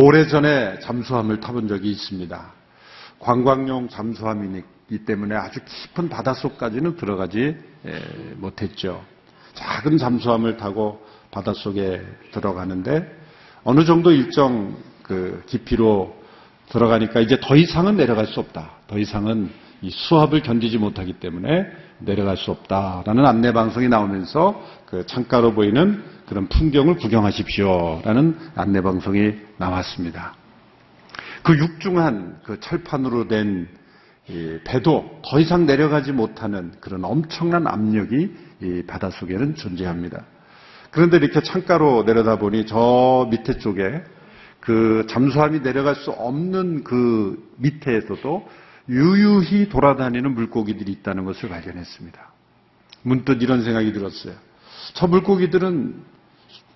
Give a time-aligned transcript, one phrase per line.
[0.00, 2.52] 오래전에 잠수함을 타본 적이 있습니다.
[3.18, 7.56] 관광용 잠수함이기 때문에 아주 깊은 바닷속까지는 들어가지
[8.36, 9.04] 못했죠.
[9.54, 12.00] 작은 잠수함을 타고 바닷속에
[12.30, 13.12] 들어가는데
[13.64, 16.16] 어느 정도 일정 그 깊이로
[16.68, 18.70] 들어가니까 이제 더 이상은 내려갈 수 없다.
[18.86, 19.50] 더 이상은
[19.82, 21.66] 이 수압을 견디지 못하기 때문에
[21.98, 30.34] 내려갈 수 없다라는 안내 방송이 나오면서 그 창가로 보이는 그런 풍경을 구경하십시오라는 안내 방송이 나왔습니다.
[31.42, 33.66] 그 육중한 그 철판으로 된
[34.64, 40.26] 배도 더 이상 내려가지 못하는 그런 엄청난 압력이 이 바닷속에는 존재합니다.
[40.90, 44.02] 그런데 이렇게 창가로 내려다보니 저 밑에 쪽에
[44.60, 48.46] 그 잠수함이 내려갈 수 없는 그 밑에서도
[48.90, 52.32] 유유히 돌아다니는 물고기들이 있다는 것을 발견했습니다.
[53.02, 54.34] 문득 이런 생각이 들었어요.
[54.94, 56.17] 저 물고기들은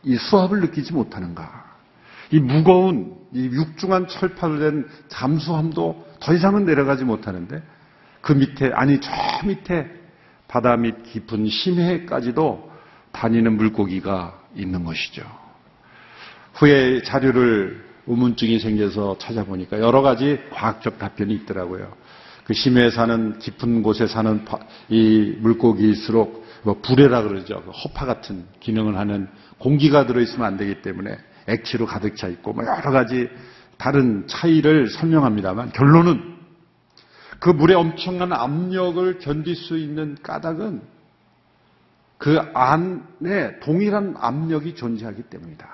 [0.04, 1.72] 이 수압을 느끼지 못하는가?
[2.30, 7.62] 이 무거운 이 육중한 철판을 된 잠수함도 더 이상은 내려가지 못하는데
[8.20, 9.10] 그 밑에 아니 저
[9.46, 9.86] 밑에
[10.48, 12.70] 바다 밑 깊은 심해까지도
[13.12, 15.22] 다니는 물고기가 있는 것이죠.
[16.54, 21.92] 후에 자료를 우문증이 생겨서 찾아보니까 여러 가지 과학적 답변이 있더라고요.
[22.44, 24.44] 그 심해에 사는 깊은 곳에 사는
[24.88, 27.62] 이 물고기일수록 뭐 불에라 그러죠.
[27.64, 32.64] 그 허파 같은 기능을 하는 공기가 들어있으면 안 되기 때문에 액체로 가득 차 있고 뭐
[32.64, 33.28] 여러 가지
[33.78, 36.36] 다른 차이를 설명합니다만 결론은
[37.40, 40.82] 그 물의 엄청난 압력을 견딜 수 있는 까닭은
[42.18, 45.68] 그 안에 동일한 압력이 존재하기 때문이다.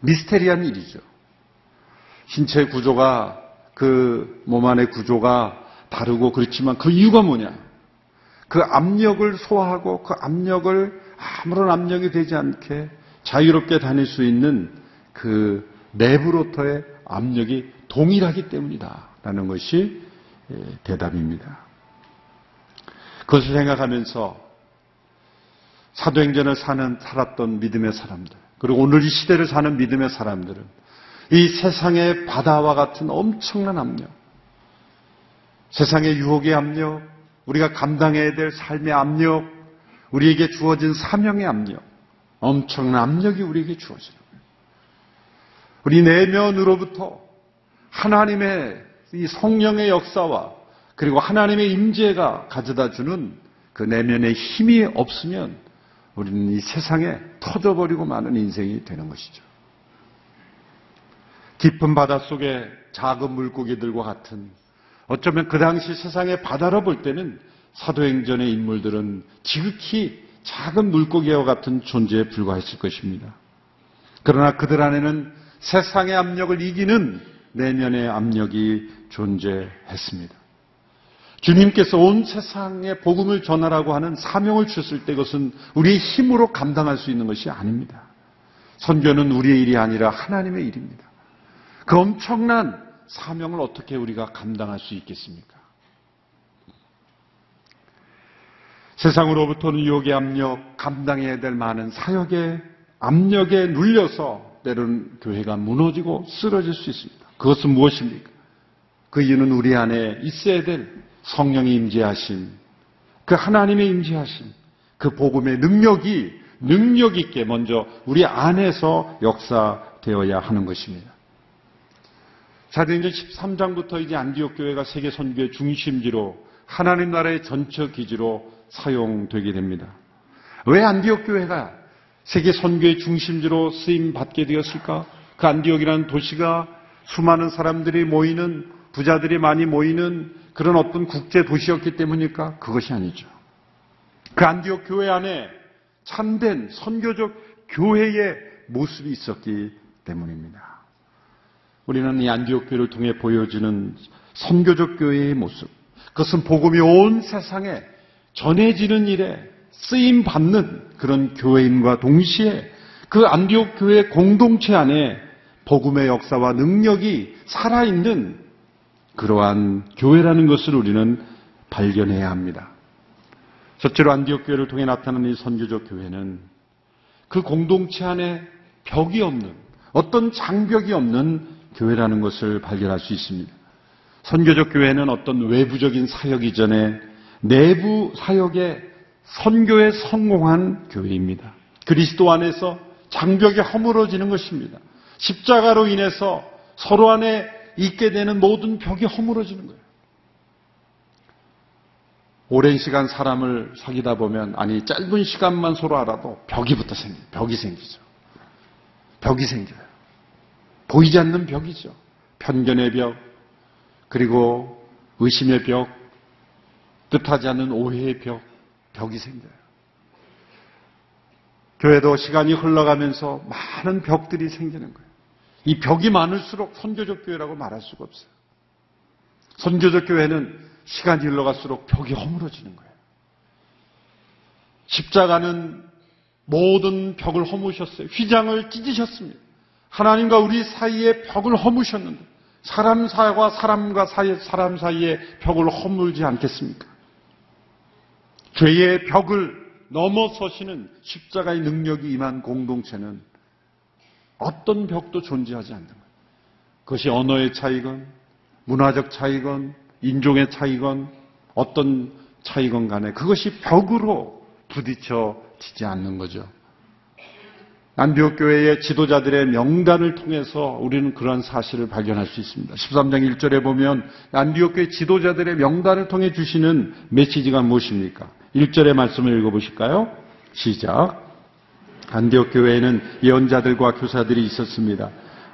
[0.00, 0.98] 미스테리한 일이죠.
[2.26, 3.42] 신체 구조가
[3.74, 7.67] 그 몸 안의 구조가 다르고 그렇지만 그 이유가 뭐냐?
[8.48, 11.00] 그 압력을 소화하고 그 압력을
[11.44, 12.90] 아무런 압력이 되지 않게
[13.22, 14.72] 자유롭게 다닐 수 있는
[15.12, 19.08] 그 내부로부터의 압력이 동일하기 때문이다.
[19.22, 20.02] 라는 것이
[20.50, 21.58] 예, 대답입니다.
[23.26, 24.48] 그것을 생각하면서
[25.92, 30.64] 사도행전을 사는, 살았던 믿음의 사람들, 그리고 오늘 이 시대를 사는 믿음의 사람들은
[31.32, 34.08] 이 세상의 바다와 같은 엄청난 압력,
[35.70, 37.02] 세상의 유혹의 압력,
[37.48, 39.44] 우리가 감당해야 될 삶의 압력,
[40.10, 41.82] 우리에게 주어진 사명의 압력,
[42.40, 44.42] 엄청난 압력이 우리에게 주어지는 거예요.
[45.84, 47.20] 우리 내면으로부터
[47.90, 50.52] 하나님의 이 성령의 역사와
[50.94, 53.32] 그리고 하나님의 임재가 가져다 주는
[53.72, 55.56] 그 내면의 힘이 없으면
[56.16, 59.42] 우리는 이 세상에 터져버리고 마는 인생이 되는 것이죠.
[61.58, 64.50] 깊은 바다 속에 작은 물고기들과 같은
[65.08, 67.40] 어쩌면 그 당시 세상의 바다로 볼 때는
[67.74, 73.34] 사도행전의 인물들은 지극히 작은 물고기와 같은 존재에 불과했을 것입니다.
[74.22, 77.20] 그러나 그들 안에는 세상의 압력을 이기는
[77.52, 80.34] 내면의 압력이 존재했습니다.
[81.40, 87.26] 주님께서 온 세상에 복음을 전하라고 하는 사명을 주셨을 때 그것은 우리의 힘으로 감당할 수 있는
[87.26, 88.02] 것이 아닙니다.
[88.78, 91.04] 선교는 우리의 일이 아니라 하나님의 일입니다.
[91.86, 95.58] 그 엄청난 사명을 어떻게 우리가 감당할 수 있겠습니까?
[98.96, 102.60] 세상으로부터는 유혹의 압력, 감당해야 될 많은 사역의
[102.98, 107.26] 압력에 눌려서 때로는 교회가 무너지고 쓰러질 수 있습니다.
[107.38, 108.30] 그것은 무엇입니까?
[109.10, 112.50] 그 이유는 우리 안에 있어야 될 성령의 임재하심,
[113.24, 114.52] 그 하나님의 임재하심,
[114.96, 121.12] 그 복음의 능력이 능력 있게 먼저 우리 안에서 역사되어야 하는 것입니다.
[122.70, 129.86] 사도행전 13장부터 이제 안디옥 교회가 세계 선교의 중심지로 하나님 나라의 전처 기지로 사용되게 됩니다.
[130.66, 131.74] 왜 안디옥 교회가
[132.24, 135.06] 세계 선교의 중심지로 쓰임 받게 되었을까?
[135.38, 136.68] 그 안디옥이라는 도시가
[137.04, 142.58] 수많은 사람들이 모이는 부자들이 많이 모이는 그런 어떤 국제 도시였기 때문일까?
[142.58, 143.26] 그것이 아니죠.
[144.34, 145.48] 그 안디옥 교회 안에
[146.04, 147.32] 참된 선교적
[147.68, 149.72] 교회의 모습이 있었기
[150.04, 150.77] 때문입니다.
[151.88, 153.96] 우리는 이 안디옥 교회를 통해 보여지는
[154.34, 155.70] 선교적 교회의 모습,
[156.08, 157.82] 그것은 복음이 온 세상에
[158.34, 162.70] 전해지는 일에 쓰임 받는 그런 교회인과 동시에
[163.08, 165.16] 그 안디옥 교회 공동체 안에
[165.64, 168.38] 복음의 역사와 능력이 살아있는
[169.16, 171.24] 그러한 교회라는 것을 우리는
[171.70, 172.68] 발견해야 합니다.
[173.78, 176.38] 첫째로 안디옥 교회를 통해 나타나는 이 선교적 교회는
[177.28, 178.42] 그 공동체 안에
[178.84, 179.54] 벽이 없는
[179.94, 183.52] 어떤 장벽이 없는 교회라는 것을 발견할 수 있습니다.
[184.22, 187.00] 선교적 교회는 어떤 외부적인 사역 이전에
[187.40, 188.82] 내부 사역의
[189.24, 191.54] 선교에 성공한 교회입니다.
[191.86, 192.78] 그리스도 안에서
[193.10, 194.78] 장벽이 허물어지는 것입니다.
[195.18, 196.44] 십자가로 인해서
[196.76, 199.80] 서로 안에 있게 되는 모든 벽이 허물어지는 거예요.
[202.50, 208.00] 오랜 시간 사람을 사귀다 보면 아니 짧은 시간만 서로 알아도 벽이부터 생기 벽이 생기죠.
[209.20, 209.87] 벽이 생겨요.
[210.88, 211.94] 보이지 않는 벽이죠.
[212.38, 213.14] 편견의 벽,
[214.08, 214.86] 그리고
[215.20, 215.88] 의심의 벽,
[217.10, 218.40] 뜻하지 않는 오해의 벽,
[218.94, 219.58] 벽이 생겨요.
[221.80, 225.08] 교회도 시간이 흘러가면서 많은 벽들이 생기는 거예요.
[225.64, 228.30] 이 벽이 많을수록 선교적 교회라고 말할 수가 없어요.
[229.58, 232.92] 선교적 교회는 시간이 흘러갈수록 벽이 허물어지는 거예요.
[234.86, 235.84] 십자가는
[236.46, 238.08] 모든 벽을 허무셨어요.
[238.08, 239.47] 휘장을 찢으셨습니다.
[239.90, 242.28] 하나님과 우리 사이에 벽을 허무셨는데
[242.62, 246.86] 사람 사이와 사람과 사이 사람 사이에 벽을 허물지 않겠습니까?
[248.56, 253.22] 죄의 벽을 넘어서시는 십자가의 능력이 임한 공동체는
[254.38, 256.02] 어떤 벽도 존재하지 않는 거예요.
[256.84, 258.06] 그것이 언어의 차이건,
[258.64, 261.12] 문화적 차이건, 인종의 차이건,
[261.54, 262.12] 어떤
[262.42, 266.48] 차이건 간에 그것이 벽으로 부딪혀지지 않는 거죠.
[268.00, 272.72] 안디옥 교회의 지도자들의 명단을 통해서 우리는 그런 사실을 발견할 수 있습니다.
[272.72, 278.28] 13장 1절에 보면 안디옥 교회 지도자들의 명단을 통해 주시는 메시지가 무엇입니까?
[278.54, 280.12] 1절의 말씀을 읽어보실까요?
[280.52, 281.26] 시작.
[282.12, 285.10] 안디옥 교회에는 예언자들과 교사들이 있었습니다.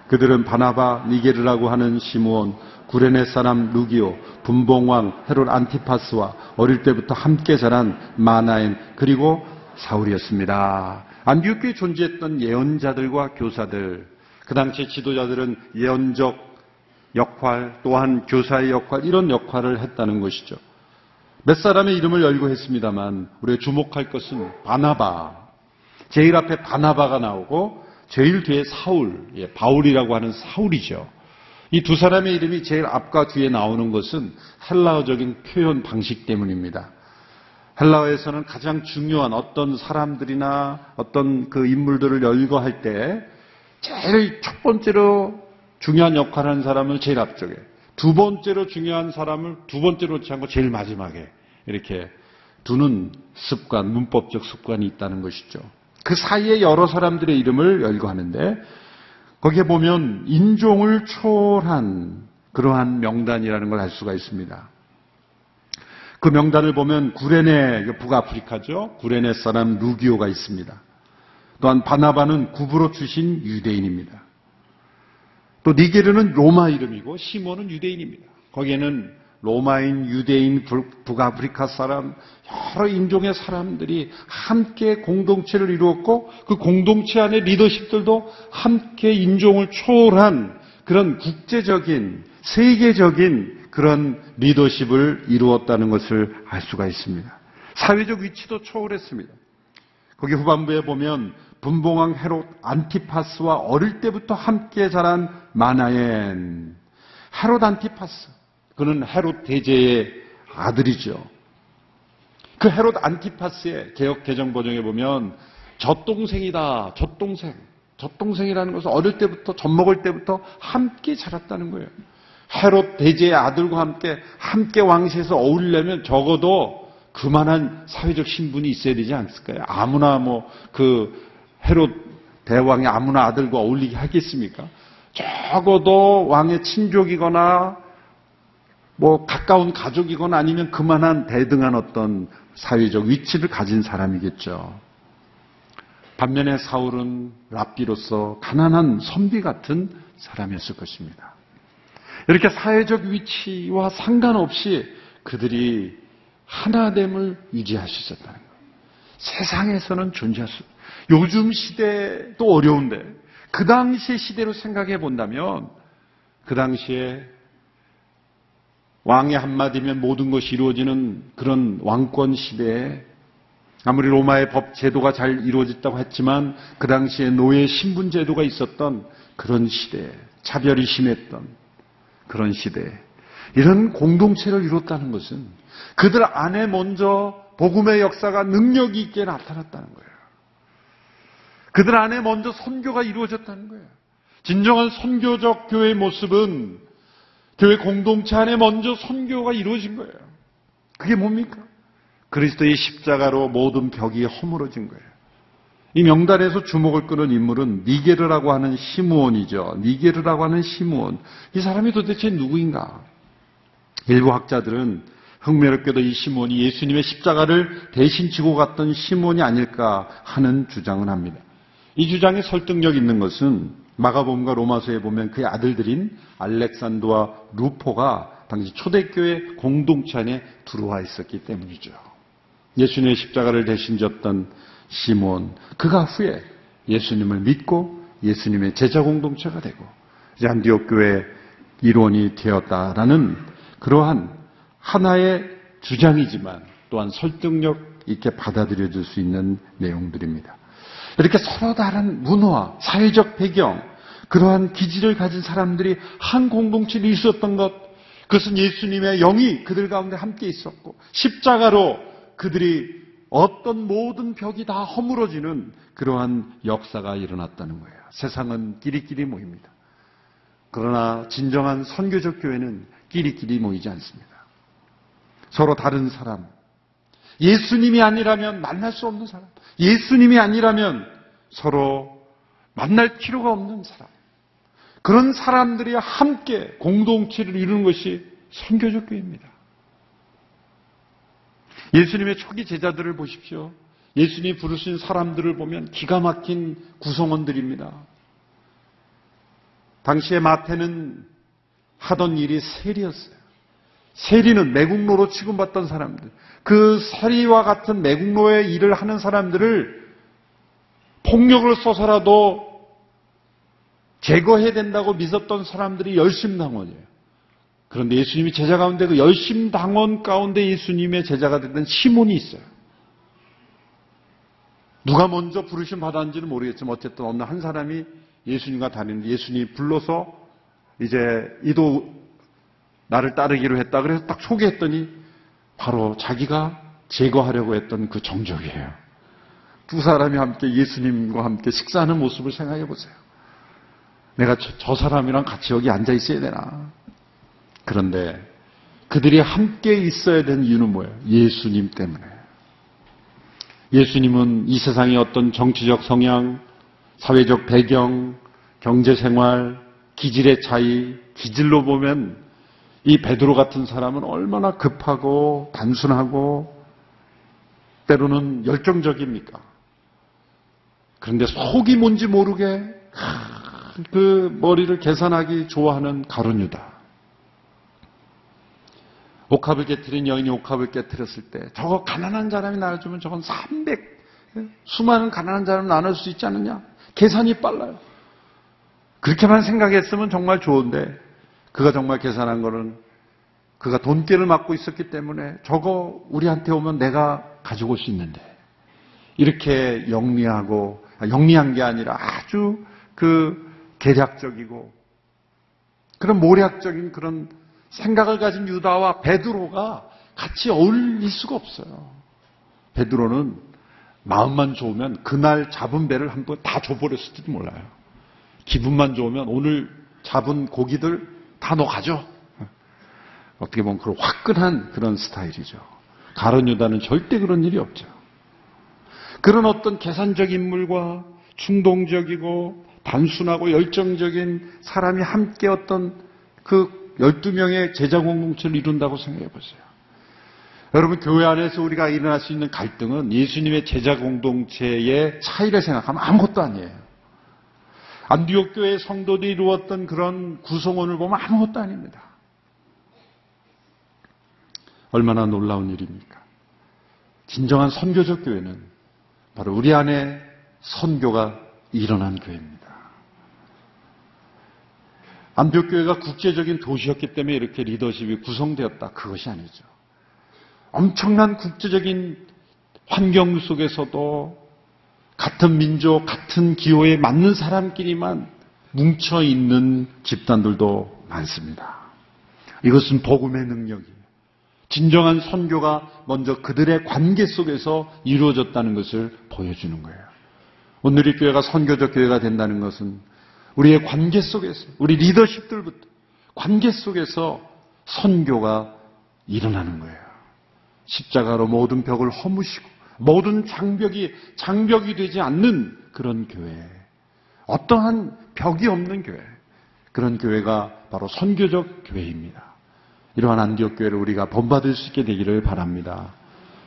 [0.08, 2.56] 그들은 바나바, 니게르라고 하는 시므온,
[2.88, 9.42] 구레네 사람 루기오, 분봉왕 헤롯 안티파스와 어릴 때부터 함께 자란 마나엔 그리고
[9.76, 11.13] 사울이었습니다.
[11.24, 14.06] 안디옥 교회에 존재했던 예언자들과 교사들,
[14.46, 16.36] 그 당시 지도자들은 예언적
[17.16, 20.56] 역할 또한 교사의 역할 이런 역할을 했다는 것이죠.
[21.44, 25.44] 몇 사람의 이름을 열고 했습니다만 우리가 주목할 것은 바나바.
[26.10, 31.08] 제일 앞에 바나바가 나오고 제일 뒤에 사울, 예, 바울이라고 하는 사울이죠.
[31.70, 34.32] 이 두 사람의 이름이 제일 앞과 뒤에 나오는 것은
[34.70, 36.90] 헬라어적인 표현 방식 때문입니다.
[37.80, 43.26] 헬라어에서는 가장 중요한 어떤 사람들이나 어떤 그 인물들을 열거할 때
[43.80, 45.42] 제일 첫 번째로
[45.80, 47.54] 중요한 역할을 하는 사람을 제일 앞쪽에
[47.96, 51.30] 두 번째로 중요한 사람을 두 번째로 놓지 않고 제일 마지막에
[51.66, 52.10] 이렇게
[52.64, 55.60] 두는 습관, 문법적 습관이 있다는 것이죠.
[56.04, 58.62] 그 사이에 여러 사람들의 이름을 열거하는데
[59.40, 64.68] 거기에 보면 인종을 초월한 그러한 명단이라는 걸 알 수가 있습니다.
[66.24, 68.96] 그 명단을 보면 구레네, 북아프리카죠.
[68.98, 70.80] 구레네 사람 루기오가 있습니다.
[71.60, 74.22] 또한 바나바는 구브로 출신 유대인입니다.
[75.64, 78.24] 또 니게르는 로마 이름이고 시몬은 유대인입니다.
[78.52, 79.12] 거기에는
[79.42, 80.64] 로마인, 유대인,
[81.04, 82.14] 북아프리카 사람,
[82.74, 92.24] 여러 인종의 사람들이 함께 공동체를 이루었고 그 공동체 안에 리더십들도 함께 인종을 초월한 그런 국제적인,
[92.40, 97.38] 세계적인 그런 리더십을 이루었다는 것을 알 수가 있습니다.
[97.74, 99.32] 사회적 위치도 초월했습니다.
[100.16, 106.76] 거기 후반부에 보면 분봉왕 헤롯 안티파스와 어릴 때부터 함께 자란 마나엔
[107.42, 108.28] 헤롯 안티파스
[108.76, 110.22] 그는 헤롯 대제의
[110.54, 111.20] 아들이죠.
[112.58, 115.36] 그 헤롯 안티파스의 개혁 개정 버전에 보면
[115.78, 116.94] 젖동생이다.
[116.94, 117.56] 젖동생.
[117.96, 121.88] 젖동생이라는 것은 어릴 때부터 젖 먹을 때부터 함께 자랐다는 거예요.
[122.54, 129.64] 헤롯 대제의 아들과 함께 함께 왕실에서 어울리려면 적어도 그만한 사회적 신분이 있어야 되지 않을까요?
[129.66, 131.24] 아무나 뭐 그
[131.64, 131.90] 헤롯
[132.44, 134.68] 대왕의 아무나 아들과 어울리게 하겠습니까?
[135.12, 137.78] 적어도 왕의 친족이거나
[138.96, 144.78] 뭐 가까운 가족이거나 아니면 그만한 대등한 어떤 사회적 위치를 가진 사람이겠죠.
[146.16, 151.33] 반면에 사울은 랍비로서 가난한 선비 같은 사람이었을 것입니다.
[152.28, 154.86] 이렇게 사회적 위치와 상관없이
[155.22, 155.96] 그들이
[156.46, 158.54] 하나됨을 유지하셨다는 거예요.
[159.18, 160.62] 세상에서는 존재할 수,
[161.10, 163.02] 요즘 시대도 어려운데,
[163.50, 165.68] 그 당시의 시대로 생각해 본다면,
[166.44, 167.24] 그 당시에
[169.04, 173.04] 왕의 한마디면 모든 것이 이루어지는 그런 왕권 시대에
[173.84, 180.10] 아무리 로마의 법 제도가 잘 이루어졌다고 했지만 그 당시에 노예 신분 제도가 있었던 그런 시대에
[180.42, 181.46] 차별이 심했던
[182.26, 182.92] 그런 시대에
[183.56, 185.46] 이런 공동체를 이뤘다는 것은
[185.96, 190.10] 그들 안에 먼저 복음의 역사가 능력이 있게 나타났다는 거예요.
[191.72, 193.84] 그들 안에 먼저 선교가 이루어졌다는 거예요.
[194.42, 196.78] 진정한 선교적 교회의 모습은
[197.58, 200.12] 교회 공동체 안에 먼저 선교가 이루어진 거예요.
[200.98, 201.58] 그게 뭡니까?
[202.30, 205.13] 그리스도의 십자가로 모든 벽이 허물어진 거예요.
[205.94, 209.78] 이 명단에서 주목을 끄는 인물은 니게르라고 하는 시므온이죠.
[209.80, 211.18] 니게르라고 하는 시므온.
[211.54, 213.00] 이 사람이 도대체 누구인가?
[214.08, 215.02] 일부 학자들은
[215.40, 221.36] 흥미롭게도 이 시몬이 예수님의 십자가를 대신 지고 갔던 시몬이 아닐까 하는 주장을 합니다.
[221.96, 230.18] 이 주장에 설득력 있는 것은 마가복음과 로마서에 보면 그의 아들들인 알렉산드와 루포가 당시 초대교회 공동체
[230.18, 231.92] 안에 들어와 있었기 때문이죠.
[232.76, 234.48] 예수님의 십자가를 대신 졌던
[234.94, 236.42] 시몬, 그가 후에
[236.88, 239.84] 예수님을 믿고 예수님의 제자 공동체가 되고
[240.36, 241.24] 이제 안디옥 교회
[241.82, 243.36] 일원이 되었다라는
[243.80, 244.30] 그러한
[244.78, 245.44] 하나의
[245.80, 250.56] 주장이지만 또한 설득력 있게 받아들여질 수 있는 내용들입니다.
[251.18, 253.82] 이렇게 서로 다른 문화, 사회적 배경,
[254.28, 257.72] 그러한 기질을 가진 사람들이 한 공동체를 있었던 것,
[258.28, 261.98] 그것은 예수님의 영이 그들 가운데 함께 있었고, 십자가로
[262.36, 263.03] 그들이
[263.34, 267.96] 어떤 모든 벽이 다 허물어지는 그러한 역사가 일어났다는 거예요.
[268.10, 269.70] 세상은 끼리끼리 모입니다.
[270.70, 274.30] 그러나 진정한 선교적 교회는 끼리끼리 모이지 않습니다.
[275.50, 276.46] 서로 다른 사람.
[277.40, 279.48] 예수님이 아니라면 만날 수 없는 사람.
[279.80, 281.04] 예수님이 아니라면
[281.50, 282.24] 서로
[282.72, 284.06] 만날 필요가 없는 사람.
[285.02, 289.53] 그런 사람들이 함께 공동체를 이루는 것이 선교적 교회입니다.
[291.94, 293.72] 예수님의 초기 제자들을 보십시오.
[294.16, 297.92] 예수님이 부르신 사람들을 보면 기가 막힌 구성원들입니다.
[300.02, 301.24] 당시에 마태는
[301.98, 303.34] 하던 일이 세리였어요.
[304.14, 306.30] 세리는 매국노로 취급받던 사람들,
[306.62, 310.04] 그 세리와 같은 매국노의 일을 하는 사람들을
[311.24, 312.74] 폭력을 써서라도
[314.20, 317.13] 제거해야 된다고 믿었던 사람들이 열심당원이에요.
[317.94, 322.60] 그런데 예수님이 제자 가운데 그 열심 당원 가운데 예수님의 제자가 됐던 시몬이 있어요.
[325.04, 328.04] 누가 먼저 부르심 받았는지는 모르겠지만 어쨌든 어느 한 사람이
[328.48, 330.26] 예수님과 다니는데 예수님이 불러서
[331.00, 332.12] 이제 이도
[333.06, 334.02] 나를 따르기로 했다.
[334.02, 335.08] 그래서 딱 소개했더니
[335.76, 338.92] 바로 자기가 제거하려고 했던 그 정적이에요.
[339.86, 343.14] 두 사람이 함께 예수님과 함께 식사하는 모습을 생각해 보세요.
[344.34, 346.90] 내가 저, 저 사람이랑 같이 여기 앉아 있어야 되나?
[347.84, 348.40] 그런데
[349.08, 351.14] 그들이 함께 있어야 되는 이유는 뭐예요?
[351.26, 352.24] 예수님 때문에.
[353.92, 356.60] 예수님은 이 세상의 어떤 정치적 성향,
[357.18, 358.36] 사회적 배경,
[358.80, 359.78] 경제 생활,
[360.16, 362.36] 기질의 차이, 기질로 보면
[363.04, 366.74] 이 베드로 같은 사람은 얼마나 급하고 단순하고
[368.06, 369.60] 때로는 열정적입니까?
[371.20, 372.82] 그런데 속이 뭔지 모르게
[374.10, 376.93] 그 머리를 계산하기 좋아하는 가론유다.
[379.48, 384.14] 옥합을 깨뜨린 여인이 옥합을 깨뜨렸을 때 저거 가난한 사람이 나눠주면 저건 300
[384.84, 386.80] 수많은 가난한 사람 나눌 수 있지 않느냐?
[387.14, 387.98] 계산이 빨라요.
[389.20, 391.18] 그렇게만 생각했으면 정말 좋은데
[391.72, 392.96] 그가 정말 계산한 거는
[393.78, 398.40] 그가 돈깨를 맡고 있었기 때문에 저거 우리한테 오면 내가 가지고 올 수 있는데
[399.36, 402.84] 이렇게 영리하고 아, 영리한 게 아니라 아주
[403.14, 404.92] 그 계략적이고
[406.18, 407.48] 그런 모략적인 그런
[407.94, 412.10] 생각을 가진 유다와 베드로가 같이 어울릴 수가 없어요.
[412.94, 413.56] 베드로는
[414.24, 417.82] 마음만 좋으면 그날 잡은 배를 한번 다 줘버렸을지도 몰라요.
[418.64, 419.88] 기분만 좋으면 오늘
[420.22, 421.28] 잡은 고기들
[421.60, 422.24] 다너 가져.
[423.58, 425.78] 어떻게 보면 그런 화끈한 그런 스타일이죠.
[426.34, 428.06] 가론 유다는 절대 그런 일이 없죠.
[429.40, 431.24] 그런 어떤 계산적 인물과
[431.56, 436.14] 충동적이고 단순하고 열정적인 사람이 함께 어떤
[436.62, 439.80] 그 12명의 제자 공동체를 이룬다고 생각해 보세요.
[440.94, 447.04] 여러분, 교회 안에서 우리가 일어날 수 있는 갈등은 예수님의 제자 공동체의 차이를 생각하면 아무것도 아니에요.
[448.28, 452.22] 안디옥 교회 성도들이 이루었던 그런 구성원을 보면 아무것도 아닙니다.
[455.10, 456.42] 얼마나 놀라운 일입니까?
[457.46, 458.82] 진정한 선교적 교회는
[459.54, 460.40] 바로 우리 안에
[460.80, 461.60] 선교가
[461.92, 462.93] 일어난 교회입니다.
[465.56, 469.10] 안벽교회가 국제적인 도시였기 때문에 이렇게 리더십이 구성되었다.
[469.10, 469.84] 그것이 아니죠.
[470.90, 472.46] 엄청난 국제적인
[473.06, 474.64] 환경 속에서도
[475.36, 478.48] 같은 민족, 같은 기호에 맞는 사람끼리만
[478.92, 481.96] 뭉쳐 있는 집단들도 많습니다.
[482.84, 484.14] 이것은 복음의 능력이에요.
[484.88, 490.18] 진정한 선교가 먼저 그들의 관계 속에서 이루어졌다는 것을 보여주는 거예요.
[491.02, 493.18] 오늘 이 교회가 선교적 교회가 된다는 것은
[493.76, 496.06] 우리의 관계 속에서, 우리 리더십들부터
[496.54, 497.60] 관계 속에서
[498.06, 498.94] 선교가
[499.46, 500.24] 일어나는 거예요.
[501.06, 502.88] 십자가로 모든 벽을 허무시고
[503.18, 506.88] 모든 장벽이 장벽이 되지 않는 그런 교회.
[507.66, 509.40] 어떠한 벽이 없는 교회.
[510.12, 512.62] 그런 교회가 바로 선교적 교회입니다.
[513.36, 516.32] 이러한 안디옥 교회를 우리가 본받을 수 있게 되기를 바랍니다.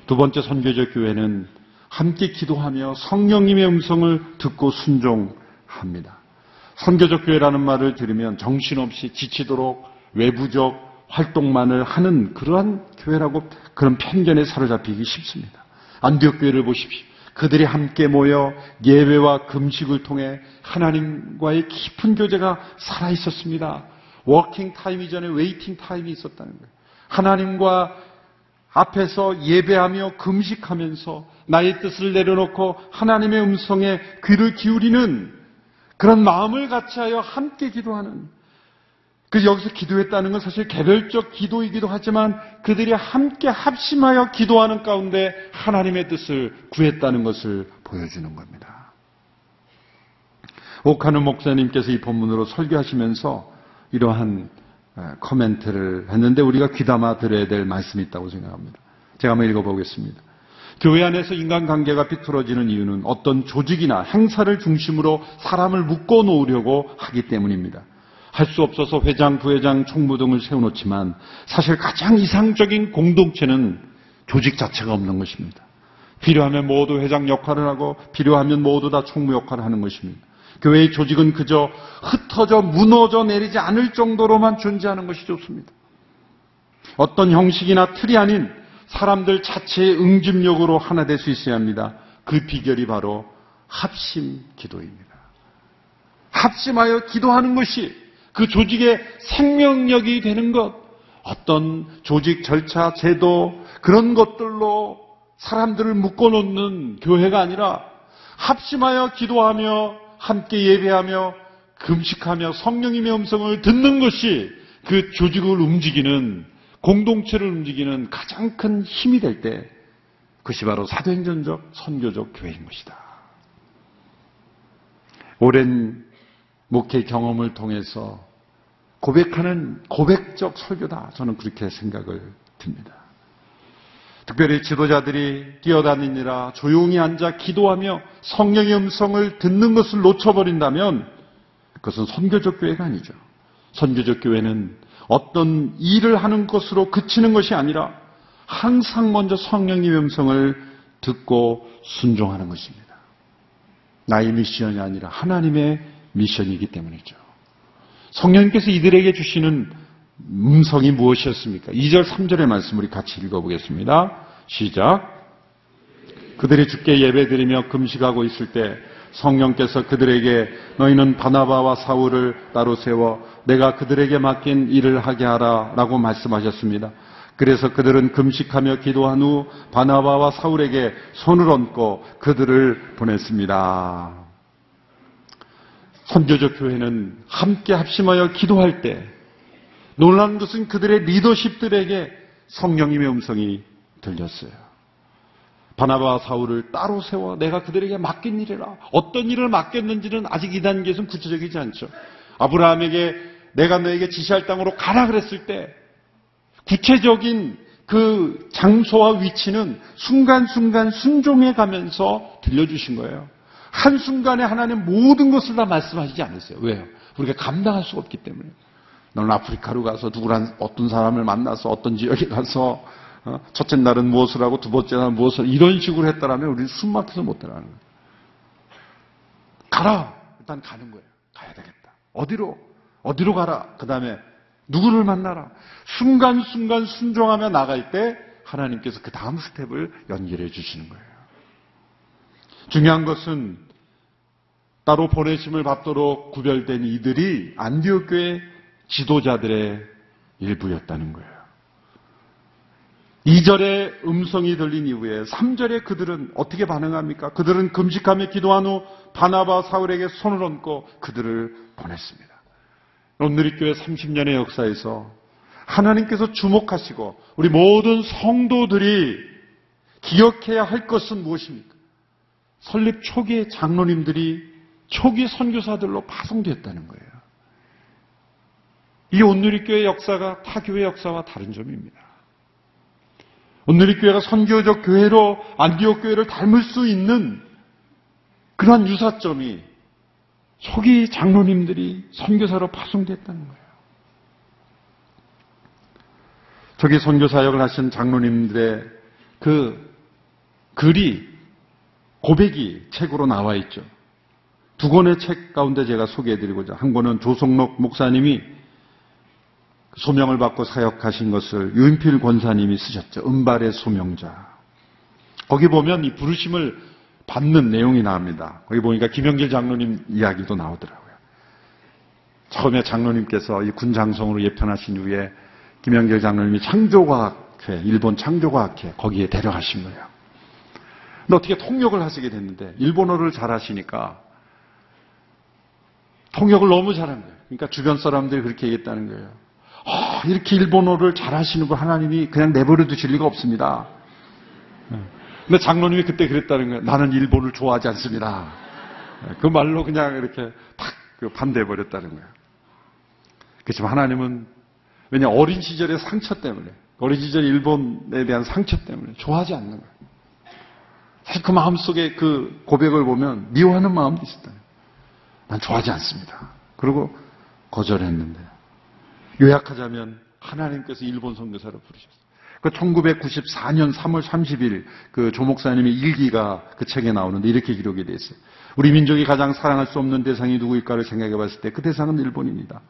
[0.06, 1.48] 두 번째 선교적 교회는
[1.89, 6.16] 함께 기도하며 성령님의 음성을 듣고 순종합니다.
[6.77, 13.43] 선교적 교회라는 말을 들으면 정신없이 지치도록 외부적 활동만을 하는 그러한 교회라고
[13.74, 15.65] 그런 편견에 사로잡히기 쉽습니다.
[16.01, 17.05] 안디옥 교회를 보십시오.
[17.34, 18.53] 그들이 함께 모여
[18.84, 23.86] 예배와 금식을 통해 하나님과의 깊은 교제가 살아 있었습니다.
[24.25, 26.72] working time 이전에 waiting time이 있었다는 거예요.
[27.07, 27.96] 하나님과
[28.74, 35.37] 앞에서 예배하며 금식하면서 나의 뜻을 내려놓고 하나님의 음성에 귀를 기울이는
[35.98, 38.30] 그런 마음을 같이 하여 함께 기도하는
[39.30, 46.56] 그 여기서 기도했다는 건 사실 개별적 기도이기도 하지만 그들이 함께 합심하여 기도하는 가운데 하나님의 뜻을
[46.70, 48.94] 구했다는 것을 보여주는 겁니다.
[50.84, 53.51] 오카누 목사님께서 이 본문으로 설교하시면서
[53.92, 54.50] 이러한
[55.20, 58.80] 코멘트를 했는데 우리가 귀담아 들어야 될 말씀이 있다고 생각합니다.
[59.18, 60.22] 제가 한번 읽어보겠습니다.
[60.79, 67.81] 교회 안에서 인간관계가 비틀어지는 이유는 어떤 조직이나 행사를 중심으로 사람을 묶어 놓으려고 하기 때문입니다.
[68.31, 71.15] 할 수 없어서 회장, 부회장, 총무 등을 세워놓지만
[71.48, 73.79] 사실 가장 이상적인 공동체는
[74.27, 75.63] 조직 자체가 없는 것입니다.
[76.22, 80.19] 필요하면 모두 회장 역할을 하고 필요하면 모두 다 총무 역할을 하는 것입니다.
[80.62, 81.69] 교회의 조직은 그저
[82.03, 85.72] 흩어져 무너져 내리지 않을 정도로만 존재하는 것이 좋습니다.
[86.96, 88.51] 어떤 형식이나 틀이 아닌
[88.88, 91.96] 사람들 자체의 응집력으로 하나 될 수 있어야 합니다.
[92.24, 93.25] 그 비결이 바로
[93.67, 95.06] 합심 기도입니다.
[96.32, 97.96] 합심하여 기도하는 것이
[98.34, 100.75] 그 조직의 생명력이 되는 것,
[101.24, 105.00] 어떤 조직 절차, 제도, 그런 것들로
[105.38, 107.84] 사람들을 묶어놓는 교회가 아니라
[108.38, 111.34] 합심하여 기도하며 함께 예배하며
[111.80, 114.52] 금식하며 성령님의 음성을 듣는 것이
[114.86, 116.45] 그 조직을 움직이는
[116.88, 119.69] 공동체를 움직이는 가장 큰 힘이 될 때
[120.38, 122.97] 그것이 바로 사도행전적 선교적 교회인 것이다.
[125.39, 126.06] 오랜
[126.69, 128.26] 목회 경험을 통해서
[129.02, 131.12] 고백하는 고백적 설교다.
[131.15, 132.21] 저는 그렇게 생각을
[132.58, 132.93] 듭니다.
[134.26, 141.06] 특별히 지도자들이 뛰어다니느라 조용히 앉아 기도하며 성령의 음성을 듣는 것을 놓쳐버린다면
[141.73, 143.13] 그것은 선교적 교회가 아니죠.
[143.73, 147.93] 선교적 교회는 어떤 일을 하는 것으로 그치는 것이 아니라
[148.46, 150.56] 항상 먼저 성령님의 음성을
[151.02, 152.88] 듣고 순종하는 것입니다.
[154.06, 155.80] 나의 미션이 아니라 하나님의
[156.13, 157.15] 미션이기 때문이죠.
[158.12, 159.72] 성령님께서 이들에게 주시는
[160.32, 161.74] 음성이 무엇이었습니까?
[161.74, 164.28] 2절, 3절의 말씀 우리 같이 읽어보겠습니다.
[164.48, 165.17] 시작.
[166.38, 168.78] 그들이 주께 예배드리며 금식하고 있을 때
[169.12, 176.91] 성령께서 그들에게 너희는 바나바와 사울을 따로 세워 내가 그들에게 맡긴 일을 하게 하라 라고 말씀하셨습니다.
[177.36, 184.13] 그래서 그들은 금식하며 기도한 후 바나바와 사울에게 손을 얹고 그들을 보냈습니다.
[186.06, 189.08] 선교적 교회는 함께 합심하여 기도할 때
[189.96, 192.12] 놀라운 것은 그들의 리더십들에게
[192.48, 193.63] 성령님의 음성이
[194.02, 194.66] 들렸어요.
[195.78, 198.78] 바나바와 사울을 따로 세워 내가 그들에게 맡긴 일이라.
[198.92, 201.88] 어떤 일을 맡겼는지는 아직 이 단계에서는 구체적이지 않죠.
[202.40, 203.16] 아브라함에게
[203.54, 205.70] 내가 너에게 지시할 땅으로 가라 그랬을 때
[206.66, 213.30] 구체적인 그 장소와 위치는 순간순간 순종해 가면서 들려주신 거예요.
[213.72, 216.58] 한순간에 하나님 모든 것을 다 말씀하시지 않으세요.
[216.62, 216.84] 왜요?
[217.18, 218.50] 우리가 감당할 수가 없기 때문에.
[219.13, 222.86] 너는 아프리카로 가서 누구란 어떤 사람을 만나서 어떤 지역에 가서 어?
[223.54, 227.40] 첫째 날은 무엇을 하고 두 번째 날은 무엇을 이런 식으로 했다라면 우리 숨 막혀서 못
[227.40, 227.80] 들어가는 거예요.
[229.70, 230.13] 가라.
[230.40, 231.06] 일단 가는 거예요.
[231.34, 231.92] 가야 되겠다.
[232.13, 232.58] 어디로?
[233.04, 233.76] 어디로 가라.
[233.78, 234.18] 그 다음에
[234.68, 235.50] 누구를 만나라.
[235.98, 241.04] 순간순간 순종하며 나갈 때 하나님께서 그 다음 스텝을 연결해 주시는 거예요.
[242.70, 243.58] 중요한 것은
[244.84, 248.42] 따로 보내심을 받도록 구별된 이들이 안디옥 교회
[248.88, 249.84] 지도자들의
[250.40, 251.37] 일부였다는 거예요.
[253.28, 257.34] 2절에 음성이 들린 이후에 3절에 그들은 어떻게 반응합니까?
[257.34, 262.42] 그들은 금식하며 기도한 후 바나바 사울에게 손을 얹고 그들을 보냈습니다.
[263.18, 265.12] 롯누리교회 30년의 역사에서
[265.66, 269.18] 하나님께서 주목하시고 우리 모든 성도들이
[270.00, 271.76] 기억해야 할 것은 무엇입니까?
[272.62, 274.42] 설립 초기의 장로님들이
[274.88, 277.08] 초기 선교사들로 파송됐다는 거예요.
[279.12, 282.07] 이 온누리교회 역사가 타 교회 역사와 다른 점입니다.
[283.67, 287.41] 오늘의 교회가 선교적 교회로 안디옥 교회를 닮을 수 있는
[288.56, 289.62] 그러한 유사점이
[290.60, 293.67] 초기 장로님들이 선교사로 파송됐다는 거예요.
[296.77, 298.84] 초기 선교 사역을 하신 장로님들의
[299.39, 299.95] 그
[300.73, 301.27] 글이
[302.21, 303.84] 고백이 책으로 나와 있죠.
[304.77, 308.41] 두 권의 책 가운데 제가 소개해드리고자 한 권은 조성록 목사님이
[309.97, 313.27] 소명을 받고 사역하신 것을 유인필 권사님이 쓰셨죠.
[313.27, 314.55] 은발의 소명자.
[315.47, 316.77] 거기 보면 이 부르심을
[317.25, 318.62] 받는 내용이 나옵니다.
[318.67, 321.07] 거기 보니까 김영길 장로님 이야기도 나오더라고요.
[322.49, 325.31] 처음에 장로님께서 이 군 장성으로 예편하신 후에
[325.81, 330.05] 김영길 장로님이 창조과학회, 일본 창조과학회 거기에 데려가신 거예요.
[331.25, 334.21] 근데 어떻게 통역을 하시게 됐는데 일본어를 잘하시니까
[336.33, 337.36] 통역을 너무 잘한 거예요.
[337.49, 339.46] 그러니까 주변 사람들이 그렇게 얘기했다는 거예요.
[339.89, 343.88] 아, 이렇게 일본어를 잘하시는 분 하나님이 그냥 내버려 두실 리가 없습니다.
[345.47, 346.82] 근데 장로님이 그때 그랬다는 거예요.
[346.82, 348.52] 나는 일본을 좋아하지 않습니다.
[349.39, 352.26] 그 말로 그냥 이렇게 탁그 반대해 버렸다는 거예요.
[353.63, 354.45] 그렇지만 하나님은
[355.10, 356.69] 왜냐 어린 시절의 상처 때문에
[357.00, 359.97] 어린 시절 일본에 대한 상처 때문에 좋아하지 않는 거예요.
[361.23, 364.52] 사실 그 마음 속에 그 고백을 보면 미워하는 마음도 있었다.
[365.47, 366.50] 난 좋아하지 않습니다.
[366.76, 367.15] 그리고
[367.71, 368.57] 거절했는데
[369.41, 372.28] 요약하자면 하나님께서 일본 선교사를 부르셨어요.
[372.62, 378.38] 그 1994년 3월 30일 그 조목사님의 일기가 그 책에 나오는데 이렇게 기록이 되어 있어요.
[378.76, 382.82] 우리 민족이 가장 사랑할 수 없는 대상이 누구일까를 생각해 봤을 때 그 대상은 일본입니다.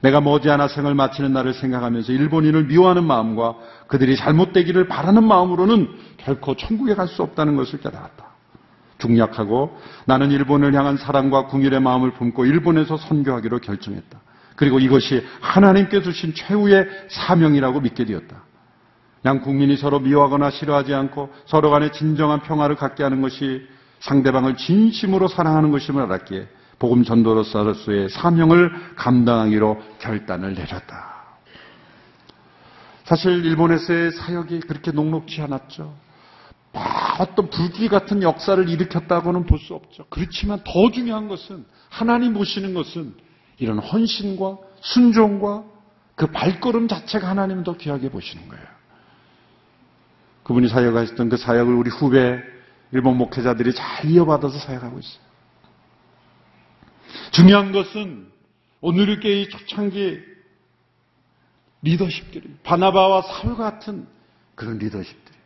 [0.00, 3.54] 내가 머지않아 생을 마치는 날을 생각하면서 일본인을 미워하는 마음과
[3.86, 8.26] 그들이 잘못되기를 바라는 마음으로는 결코 천국에 갈 수 없다는 것을 깨달았다.
[8.98, 14.20] 중약하고 나는 일본을 향한 사랑과 궁일의 마음을 품고 일본에서 선교하기로 결정했다.
[14.56, 18.44] 그리고 이것이 하나님께 주신 최후의 사명이라고 믿게 되었다.
[19.24, 23.66] 양 국민이 서로 미워하거나 싫어하지 않고 서로 간에 진정한 평화를 갖게 하는 것이
[24.00, 31.12] 상대방을 진심으로 사랑하는 것임을 알았기에 복음 전도로서의 사명을 감당하기로 결단을 내렸다.
[33.04, 35.94] 사실 일본에서의 사역이 그렇게 녹록지 않았죠.
[37.20, 40.06] 어떤 불길 같은 역사를 일으켰다고는 볼 수 없죠.
[40.08, 43.14] 그렇지만 더 중요한 것은 하나님 보시는 것은
[43.62, 45.64] 이런 헌신과 순종과
[46.16, 48.66] 그 발걸음 자체가 하나님은 더 귀하게 보시는 거예요.
[50.42, 52.42] 그분이 사역하셨던 그 사역을 우리 후배
[52.90, 55.22] 일본 목회자들이 잘 이어받아서 사역하고 있어요.
[57.30, 58.32] 중요한 것은
[58.80, 60.20] 오늘의 교회의 초창기
[61.82, 64.08] 리더십들이 바나바와 사울 같은
[64.56, 65.36] 그런 리더십들이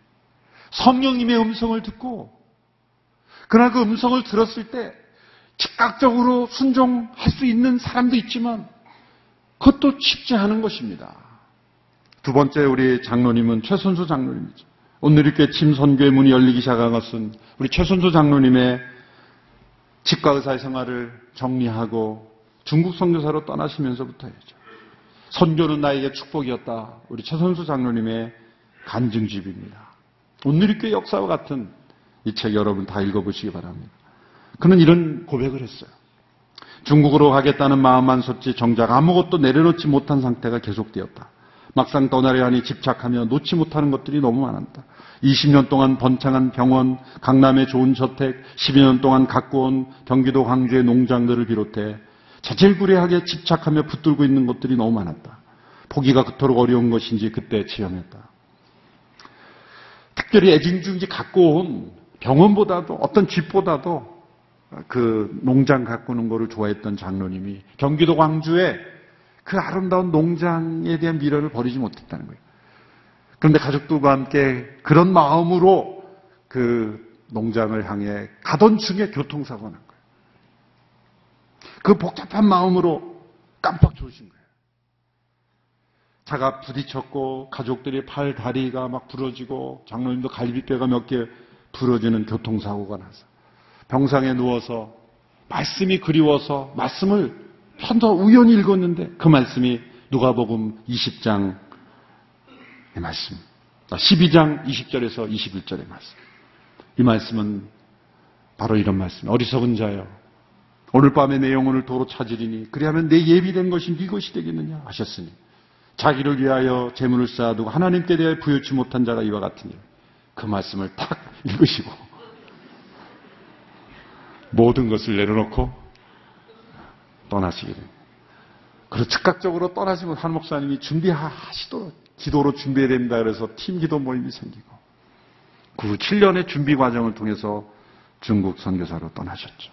[0.70, 2.35] 성령님의 음성을 듣고
[3.48, 5.06] 그러나 그 음성을 들었을 때
[5.59, 8.69] 즉각적으로 순종할 수 있는 사람도 있지만
[9.59, 11.14] 그것도 쉽지 않은 것입니다.
[12.23, 14.66] 두 번째 우리 장로님은 최선수 장로님이죠.
[15.01, 18.81] 오늘 이렇게 침선교의 문이 열리기 시작한 것은 우리 최선수 장로님의
[20.05, 22.31] 치과 의사의 생활을 정리하고
[22.64, 24.57] 중국 선교사로 떠나시면서부터였죠.
[25.31, 26.95] 선교는 나에게 축복이었다.
[27.09, 28.33] 우리 최선수 장로님의
[28.87, 29.77] 간증집입니다.
[30.45, 31.71] 오늘의 역사와 같은
[32.25, 33.92] 이 책 여러분 다 읽어보시기 바랍니다.
[34.59, 35.90] 그는 이런 고백을 했어요.
[36.85, 41.31] 중국으로 가겠다는 마음만 섰지 정작 아무것도 내려놓지 못한 상태가 계속되었다.
[41.75, 44.85] 막상 떠나려 하니 집착하며 놓지 못하는 것들이 너무 많았다.
[45.23, 51.97] 20년 동안 번창한 병원, 강남의 좋은 저택, 12년 동안 가꾸온 경기도 광주의 농장들을 비롯해
[52.42, 55.38] 자질구레하게 집착하며 붙들고 있는 것들이 너무 많았다.
[55.88, 58.19] 포기가 그토록 어려운 것인지 그때 지형했다.
[60.14, 64.15] 특별히 애징중지 갖고 온 병원보다도 어떤 집보다도
[64.89, 68.79] 그 농장 가꾸는 거를 좋아했던 장로님이 경기도 광주에
[69.45, 72.41] 그 아름다운 농장에 대한 미련을 버리지 못했다는 거예요.
[73.39, 76.05] 그런데 가족들과 함께 그런 마음으로
[76.49, 80.03] 그 농장을 향해 가던 중에 교통사고가 난 거예요.
[81.83, 83.23] 그 복잡한 마음으로
[83.62, 84.37] 깜빡 졸으신 거예요.
[86.25, 91.27] 차가 부딪혔고 가족들이 팔 다리가 막 부러지고 장로님도 갈비뼈가 몇 개
[91.73, 93.27] 부러지는 교통사고가 나서
[93.88, 94.94] 병상에 누워서
[95.49, 97.46] 말씀이 그리워서 말씀을
[97.79, 101.57] 편도 우연히 읽었는데 그 말씀이 누가복음 20장
[102.96, 103.37] 의 말씀.
[103.90, 106.16] 12장 20절에서 21절의 말씀.
[106.99, 107.68] 이 말씀은
[108.57, 109.29] 바로 이런 말씀.
[109.29, 110.07] 어리석은 자여.
[110.92, 115.31] 오늘 밤에 내 영혼을 도로 찾으리니 그리하면 내 예비된 것이 네 것이 되겠느냐 하셨으니
[115.96, 119.75] 자기를 위하여 재물을 쌓아두고 하나님께 대하여 부여치 못한 자가 이와 같으니
[120.35, 121.90] 그 말씀을 탁 읽으시고
[124.51, 125.71] 모든 것을 내려놓고
[127.29, 127.97] 떠나시게 됩니다.
[128.89, 134.67] 그리고 즉각적으로 떠나시면 한 목사님이 준비하시도록 기도로 준비해야 된다 그래서 팀 기도 모임이 생기고
[135.77, 137.65] 그 7년의 준비 과정을 통해서
[138.21, 139.73] 중국 선교사로 떠나셨죠.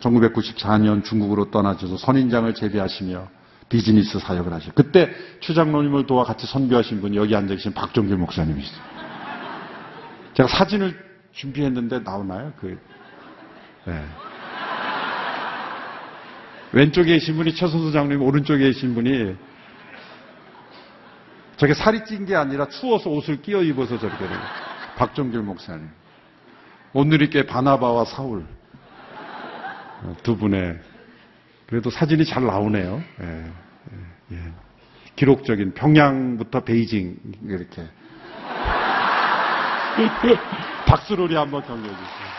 [0.00, 3.28] 1994년 중국으로 떠나셔서 선인장을 재배하시며
[3.68, 4.70] 비즈니스 사역을 하셔.
[4.74, 8.80] 그때 추장로님을 도와 같이 선교하신 분이 여기 앉아 계신 박종길 목사님이시죠.
[10.34, 10.96] 제가 사진을
[11.32, 12.52] 준비했는데 나오나요?
[12.58, 12.78] 그,
[13.84, 14.04] 네.
[16.72, 19.36] 왼쪽에 계신 분이 최선수 장로님, 오른쪽에 계신 분이
[21.56, 24.24] 저게 살이 찐 게 아니라 추워서 옷을 끼어 입어서 저렇게.
[24.96, 25.88] 박종길 목사님.
[26.94, 28.44] 오늘이께 바나바와 사울
[30.02, 30.78] 어, 두 분의
[31.66, 33.02] 그래도 사진이 잘 나오네요.
[33.22, 33.26] 예,
[34.32, 34.52] 예, 예.
[35.16, 37.86] 기록적인 평양부터 베이징 이렇게
[40.86, 42.32] 박수로리 한번 경례해 주세요.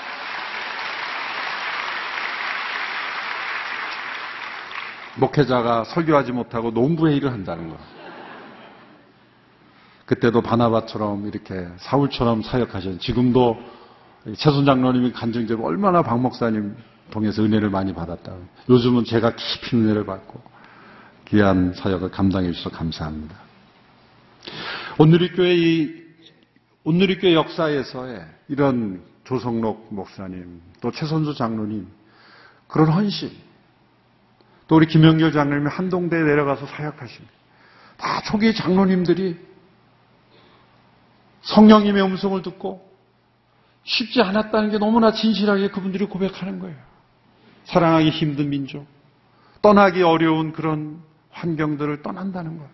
[5.17, 7.77] 목회자가 설교하지 못하고 농부회의를 한다는 거.
[10.05, 13.57] 그때도 바나바처럼 이렇게 사울처럼 사역하셨 지금도
[14.37, 16.75] 최순 장로님이 간증적으로 얼마나 박 목사님
[17.11, 18.33] 통해서 은혜를 많이 받았다.
[18.69, 20.41] 요즘은 제가 깊이 은혜를 받고
[21.27, 23.35] 귀한 사역을 감당해 주셔서 감사합니다.
[24.97, 26.03] 오늘의 교회 이
[26.83, 31.87] 오늘의 교회 역사에서의 이런 조성록 목사님 또 최선수 장로님
[32.67, 33.31] 그런 헌신
[34.67, 37.33] 또 우리 김영결 장로님이 한동대에 내려가서 사역하십니다.
[37.97, 39.37] 다 초기 장로님들이
[41.41, 42.89] 성령님의 음성을 듣고
[43.83, 46.75] 쉽지 않았다는 게 너무나 진실하게 그분들이 고백하는 거예요.
[47.65, 48.85] 사랑하기 힘든 민족,
[49.61, 52.65] 떠나기 어려운 그런 환경들을 떠난다는 것.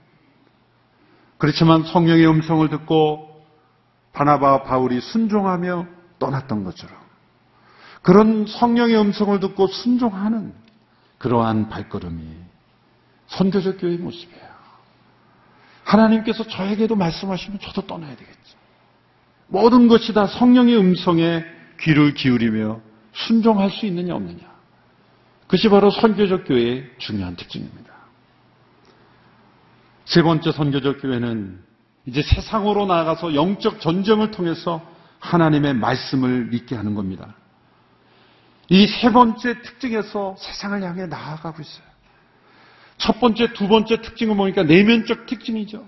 [1.38, 3.44] 그렇지만 성령의 음성을 듣고
[4.14, 5.88] 바나바와 바울이 순종하며
[6.20, 6.98] 떠났던 것처럼
[8.02, 10.54] 그런 성령의 음성을 듣고 순종하는
[11.20, 12.24] 그러한 발걸음이
[13.28, 14.50] 선교적 교회의 모습이에요.
[15.84, 18.58] 하나님께서 저에게도 말씀하시면 저도 떠나야 되겠죠.
[19.48, 21.44] 모든 것이 다 성령의 음성에
[21.82, 22.82] 귀를 기울이며
[23.14, 24.50] 순종할 수 있느냐 없느냐.
[25.42, 27.90] 그것이 바로 선교적 교회의 중요한 특징입니다.
[30.06, 31.60] 세 번째 선교적 교회는
[32.06, 34.82] 이제 세상으로 나아가서 영적 전쟁을 통해서
[35.20, 37.36] 하나님의 말씀을 믿게 하는 겁니다.
[38.70, 41.90] 이 세 번째 특징에서 세상을 향해 나아가고 있어요.
[42.98, 45.88] 첫 번째, 두 번째 특징은 뭐니까 내면적 특징이죠.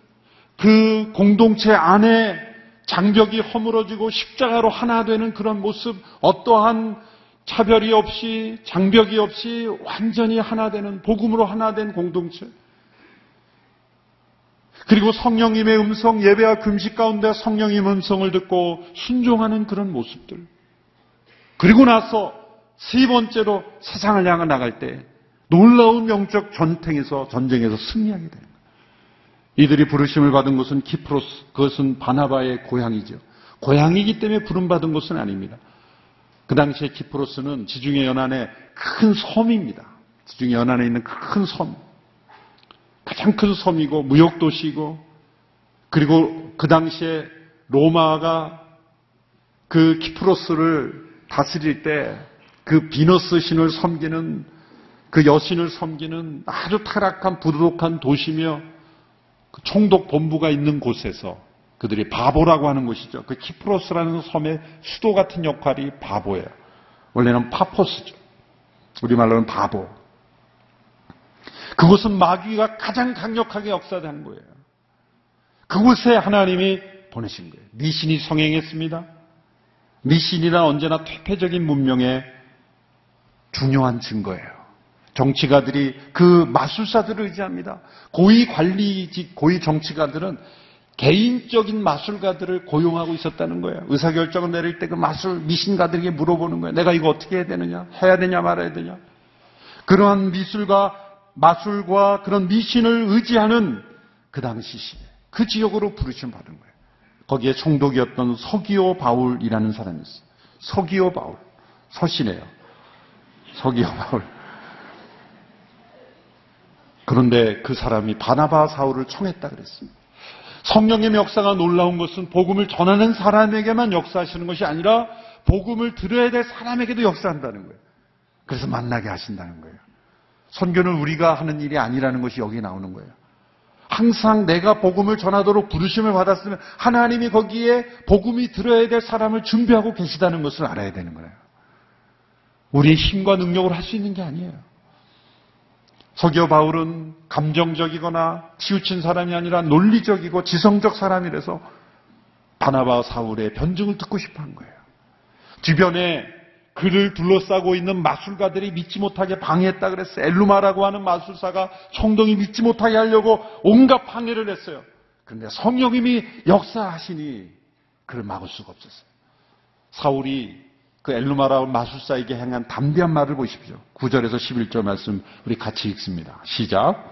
[0.57, 2.39] 그 공동체 안에
[2.87, 7.01] 장벽이 허물어지고 십자가로 하나 되는 그런 모습, 어떠한
[7.45, 12.47] 차별이 없이 장벽이 없이 완전히 하나 되는 복음으로 하나 된 공동체.
[14.87, 20.47] 그리고 성령님의 음성, 예배와 금식 가운데 성령님 음성을 듣고 순종하는 그런 모습들.
[21.57, 22.40] 그리고 나서
[22.81, 25.05] 세 번째로 세상을 향해 나갈 때
[25.49, 28.51] 놀라운 영적 전쟁에서 전쟁에서 승리하게 됩니다.
[29.55, 33.19] 이들이 부르심을 받은 곳은 키프로스, 그것은 바나바의 고향이죠.
[33.59, 35.57] 고향이기 때문에 부름받은 곳은 아닙니다.
[36.47, 39.85] 그 당시에 키프로스는 지중해 연안의 큰 섬입니다.
[40.25, 41.75] 지중해 연안에 있는 큰 섬.
[43.05, 45.05] 가장 큰 섬이고 무역도시이고
[45.89, 47.27] 그리고 그 당시에
[47.67, 48.61] 로마가
[49.67, 52.17] 그 키프로스를 다스릴 때
[52.71, 54.45] 그 비너스 신을 섬기는
[55.09, 58.61] 그 여신을 섬기는 아주 타락한 부도덕한 도시며
[59.51, 61.37] 그 총독 본부가 있는 곳에서
[61.79, 63.23] 그들이 바보라고 하는 곳이죠.
[63.25, 66.45] 그 키프로스라는 섬의 수도 같은 역할이 바보예요.
[67.11, 68.15] 원래는 파포스죠.
[69.03, 69.89] 우리말로는 바보.
[71.75, 74.43] 그곳은 마귀가 가장 강력하게 역사되는 거예요.
[75.67, 76.79] 그곳에 하나님이
[77.11, 77.65] 보내신 거예요.
[77.71, 79.03] 미신이 성행했습니다.
[80.03, 82.39] 미신이란 언제나 퇴폐적인 문명의
[83.51, 84.61] 중요한 증거예요.
[85.13, 87.81] 정치가들이 그 마술사들을 의지합니다.
[88.11, 90.37] 고위 관리직, 고위 정치가들은
[90.97, 93.81] 개인적인 마술가들을 고용하고 있었다는 거예요.
[93.87, 96.75] 의사결정을 내릴 때 그 마술 미신가들에게 물어보는 거예요.
[96.75, 97.87] 내가 이거 어떻게 해야 되느냐?
[98.01, 98.97] 해야 되냐 말아야 되냐?
[99.85, 100.95] 그러한 미술과
[101.33, 103.81] 마술과 그런 미신을 의지하는
[104.31, 106.73] 그 당시 시대, 그 지역으로 부르심 받은 거예요.
[107.27, 110.23] 거기에 총독이었던 서기오 바울이라는 사람이 있어요.
[110.59, 111.35] 서기오 바울.
[111.89, 112.41] 서시네요.
[113.55, 114.23] 서기오 바울.
[117.05, 119.99] 그런데 그 사람이 바나바 사울을 청했다 그랬습니다.
[120.63, 125.07] 성령의 역사가 놀라운 것은 복음을 전하는 사람에게만 역사하시는 것이 아니라
[125.45, 127.79] 복음을 들어야 될 사람에게도 역사한다는 거예요.
[128.45, 129.75] 그래서 만나게 하신다는 거예요.
[130.49, 133.09] 선교는 우리가 하는 일이 아니라는 것이 여기 나오는 거예요.
[133.89, 140.65] 항상 내가 복음을 전하도록 부르심을 받았으면 하나님이 거기에 복음이 들어야 될 사람을 준비하고 계시다는 것을
[140.65, 141.29] 알아야 되는 거예요.
[142.71, 144.53] 우리의 힘과 능력으로 할 수 있는 게 아니에요.
[146.15, 151.61] 서기오 바울은 감정적이거나 치우친 사람이 아니라 논리적이고 지성적 사람이라서
[152.59, 154.73] 바나바 사울의 변증을 듣고 싶어 한 거예요.
[155.61, 156.25] 주변에
[156.73, 160.25] 그를 둘러싸고 있는 마술가들이 믿지 못하게 방해했다 그랬어요.
[160.25, 164.83] 엘루마라고 하는 마술사가 청동이 믿지 못하게 하려고 온갖 방해를 했어요.
[165.25, 167.49] 그런데 성령님이 역사하시니
[168.05, 169.05] 그를 막을 수가 없었어요.
[169.91, 170.70] 사울이
[171.01, 173.75] 그 엘루마라고 마술사에게 행한 담대한 말을 보십시오.
[173.95, 176.39] 9절에서 11절 말씀 우리 같이 읽습니다.
[176.43, 177.11] 시작.